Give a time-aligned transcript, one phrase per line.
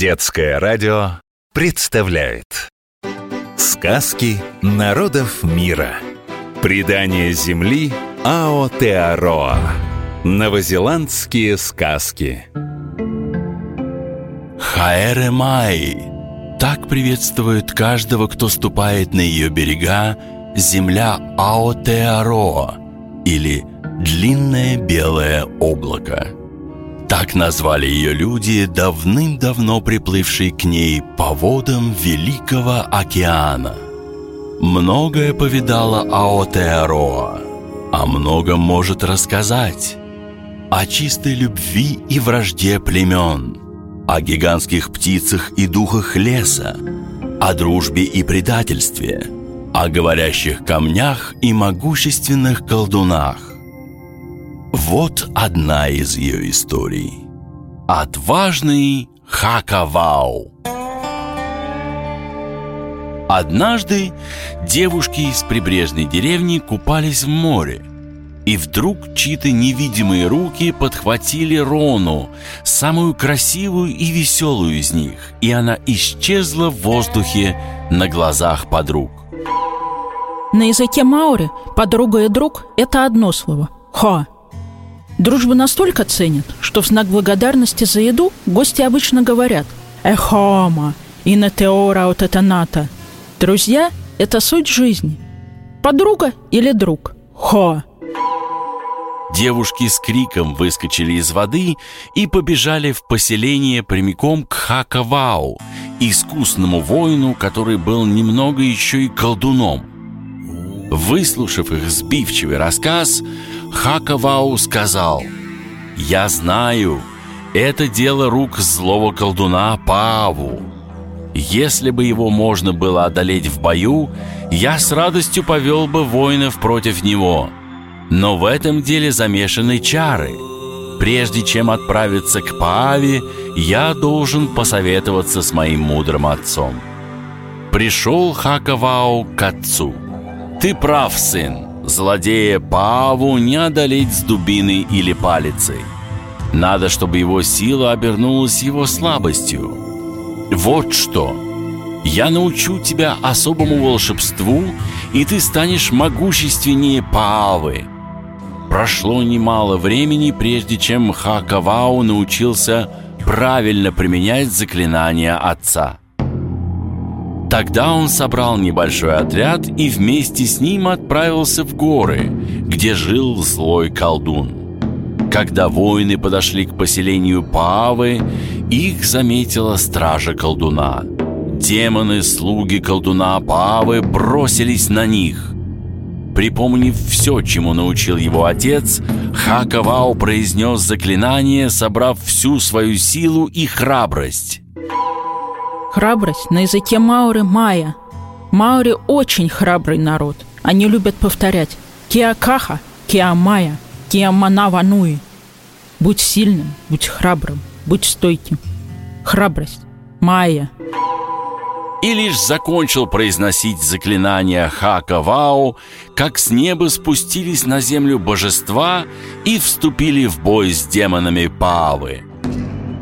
[0.00, 1.20] Детское радио
[1.52, 2.70] представляет
[3.58, 5.96] Сказки народов мира
[6.62, 7.92] Предание земли
[8.24, 9.58] Аотеароа
[10.24, 12.46] Новозеландские сказки.
[14.58, 15.98] Хаэре Май.
[16.58, 20.16] Так приветствует каждого, кто ступает на ее берега
[20.56, 22.78] Земля Аотеароа
[23.26, 23.66] Или
[23.98, 26.39] Длинное белое облако
[27.10, 33.74] так назвали ее люди, давным-давно приплывшие к ней по водам Великого океана.
[34.60, 37.40] Многое повидала Аотеароа,
[37.90, 39.96] о многом может рассказать.
[40.70, 43.58] О чистой любви и вражде племен,
[44.06, 46.76] о гигантских птицах и духах леса,
[47.40, 49.26] о дружбе и предательстве,
[49.74, 53.49] о говорящих камнях и могущественных колдунах.
[54.72, 57.24] Вот одна из ее историй.
[57.88, 60.52] Отважный Хакавау.
[63.28, 64.12] Однажды
[64.68, 67.84] девушки из прибрежной деревни купались в море.
[68.46, 72.28] И вдруг чьи-то невидимые руки подхватили Рону,
[72.64, 79.10] самую красивую и веселую из них, и она исчезла в воздухе на глазах подруг.
[80.52, 84.26] На языке маори подруга и друг– это одно слово– «ха».
[85.20, 89.66] Дружбу настолько ценят, что в знак благодарности за еду гости обычно говорят
[90.02, 92.88] «Эхома» и «Натеора от этаната».
[93.38, 95.20] Друзья– это суть жизни.
[95.82, 97.82] Подруга или друг– «Хо».
[99.36, 101.74] Девушки с криком выскочили из воды
[102.14, 105.60] и побежали в поселение прямиком к Хакавау,
[106.00, 109.82] искусному воину, который был немного еще и колдуном.
[110.90, 113.22] Выслушав их сбивчивый рассказ,
[113.72, 115.22] Хакавау сказал
[115.96, 117.00] «Я знаю,
[117.54, 120.60] это дело рук злого колдуна Паву.
[121.34, 124.10] Если бы его можно было одолеть в бою,
[124.50, 127.48] я с радостью повел бы воинов против него.
[128.10, 130.32] Но в этом деле замешаны чары.
[130.98, 133.22] Прежде чем отправиться к Пааве,
[133.56, 136.74] я должен посоветоваться с моим мудрым отцом».
[137.72, 139.94] Пришел Хакавау к отцу.
[140.60, 141.69] «Ты прав, сын.
[141.90, 145.80] Злодея Паву не одолеть с дубиной или палицей.
[146.52, 149.74] Надо, чтобы его сила обернулась его слабостью.
[150.52, 151.36] Вот что.
[152.04, 154.64] Я научу тебя особому волшебству,
[155.12, 157.84] и ты станешь могущественнее Паавы.
[158.68, 162.88] Прошло немало времени, прежде чем Хакавау научился
[163.24, 165.98] правильно применять заклинания отца.
[167.50, 173.90] Тогда он собрал небольшой отряд и вместе с ним отправился в горы, где жил злой
[173.90, 174.52] колдун.
[175.32, 178.20] Когда воины подошли к поселению Павы,
[178.70, 181.02] их заметила стража колдуна.
[181.60, 185.52] Демоны, слуги колдуна Павы бросились на них.
[186.36, 189.02] Припомнив все, чему научил его отец,
[189.34, 194.62] Хакавау произнес заклинание, собрав всю свою силу и храбрость.
[195.90, 197.96] Храбрость на языке маоры– майя.
[198.52, 200.36] Маори очень храбрый народ.
[200.62, 201.76] Они любят повторять
[202.08, 202.78] «Киакаха»,
[203.08, 203.76] «Киамая»,
[204.08, 205.18] «Киаманавануи».
[205.98, 208.58] Будь сильным, будь храбрым, будь стойким.
[209.24, 209.80] Храбрость.
[210.20, 210.70] Майя.
[212.02, 215.76] И лишь закончил произносить заклинание Хака-Вау,
[216.14, 219.04] как с неба спустились на землю божества
[219.44, 222.22] и вступили в бой с демонами Павы–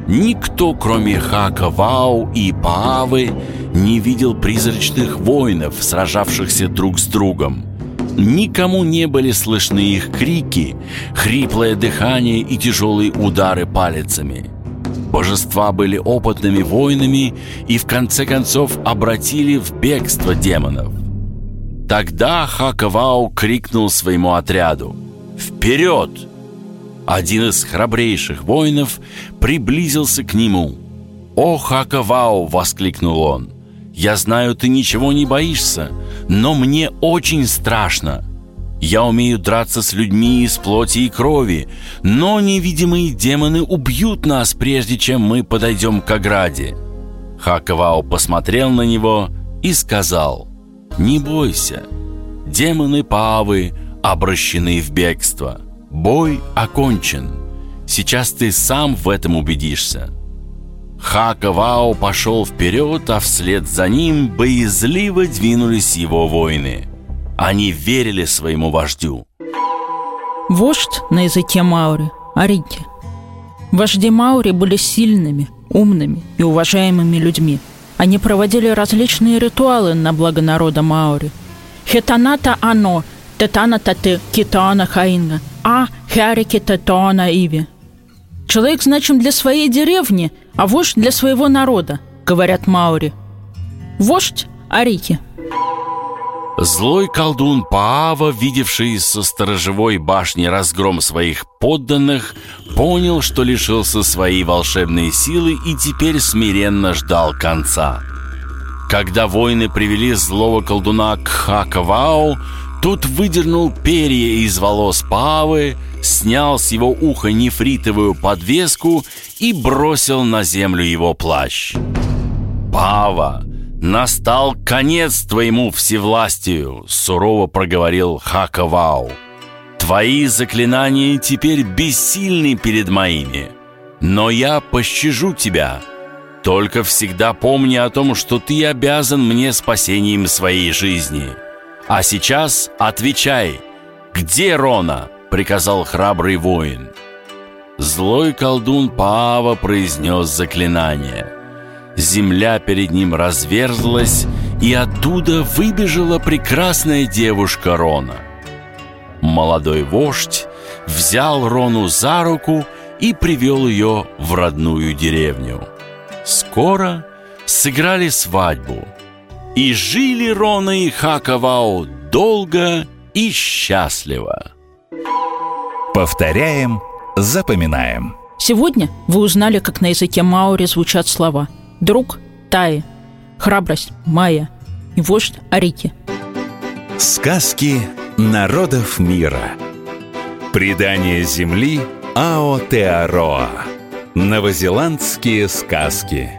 [0.08, 3.30] Никто, кроме Хака Вау и Паавы,
[3.74, 7.62] не видел призрачных воинов, сражавшихся друг с другом.
[8.16, 10.76] Никому не были слышны их крики,
[11.14, 14.50] хриплое дыхание и тяжелые удары палицами.
[15.12, 17.34] Божества были опытными воинами
[17.68, 20.90] и в конце концов обратили в бегство демонов.
[21.86, 24.96] Тогда Хакавау крикнул своему отряду
[25.38, 26.10] «Вперед!»
[27.08, 29.00] Один из храбрейших воинов
[29.40, 30.74] приблизился к нему.
[31.36, 33.50] «О, Хакавау!»— воскликнул он.
[33.94, 35.90] «Я знаю, ты ничего не боишься,
[36.28, 38.26] но мне очень страшно.
[38.78, 41.68] Я умею драться с людьми из плоти и крови,
[42.02, 46.76] но невидимые демоны убьют нас, прежде чем мы подойдем к ограде».
[47.40, 49.30] Хакавау посмотрел на него
[49.62, 50.46] и сказал,
[50.98, 51.84] «Не бойся,
[52.46, 53.72] демоны Павы
[54.02, 55.67] обращены в бегство».
[55.90, 57.30] Бой окончен.
[57.86, 60.10] Сейчас ты сам в этом убедишься.
[61.00, 66.86] Хакавао пошел вперед, а вслед за ним боязливо двинулись его воины.
[67.38, 69.26] Они верили своему вождю.
[70.48, 72.80] Вождь на языке Маури– Арики.
[73.70, 77.60] Вожди Маури были сильными, умными и уважаемыми людьми.
[77.96, 81.30] Они проводили различные ритуалы на благо народа Маури.
[81.86, 83.04] Хетаната ано,
[83.38, 87.66] тетана тате китана хаинга, а хярики тетана иви.
[88.46, 93.12] Человек значим для своей деревни, а вождь для своего народа, говорят Маури.
[93.98, 95.18] Вождь Арики–
[96.60, 102.34] Злой колдун Паава, видевший со сторожевой башни разгром своих подданных,
[102.74, 108.02] понял, что лишился своей волшебной силы и теперь смиренно ждал конца.
[108.90, 112.36] Когда воины привели злого колдуна к Хакавау,
[112.82, 119.04] тот выдернул перья из волос Павы, снял с его уха нефритовую подвеску
[119.38, 121.74] и бросил на землю его плащ.
[122.72, 123.42] Пава,
[123.80, 129.12] «Настал конец твоему всевластию»,— сурово проговорил Хакавау.
[129.78, 133.52] «Твои заклинания теперь бессильны перед моими,
[134.00, 135.80] но я пощажу тебя.
[136.42, 141.28] Только всегда помни о том, что ты обязан мне спасением своей жизни.
[141.88, 143.60] А сейчас отвечай,
[144.12, 146.90] где Рона?»— приказал храбрый воин.
[147.78, 151.32] Злой колдун Паава произнес заклинание—
[151.98, 154.26] земля перед ним разверзлась,
[154.62, 158.16] и оттуда выбежала прекрасная девушка Рона.
[159.20, 160.46] Молодой вождь
[160.86, 162.64] взял Рону за руку
[163.00, 165.68] и привел ее в родную деревню.
[166.24, 167.04] Скоро
[167.46, 168.86] сыграли свадьбу,
[169.58, 174.52] и жили Рона и Хакавау долго и счастливо.
[175.92, 176.80] Повторяем,
[177.16, 178.14] запоминаем.
[178.38, 181.48] Сегодня вы узнали, как на языке Маори звучат слова–
[181.80, 182.20] друг
[182.50, 182.84] Таи,
[183.36, 184.48] храбрость Майя
[184.94, 185.92] и вождь Арики.
[186.96, 187.80] Сказки
[188.16, 189.56] народов мира.
[190.52, 191.80] Предание земли
[192.14, 193.48] Аотеароа.
[194.14, 196.37] Новозеландские сказки.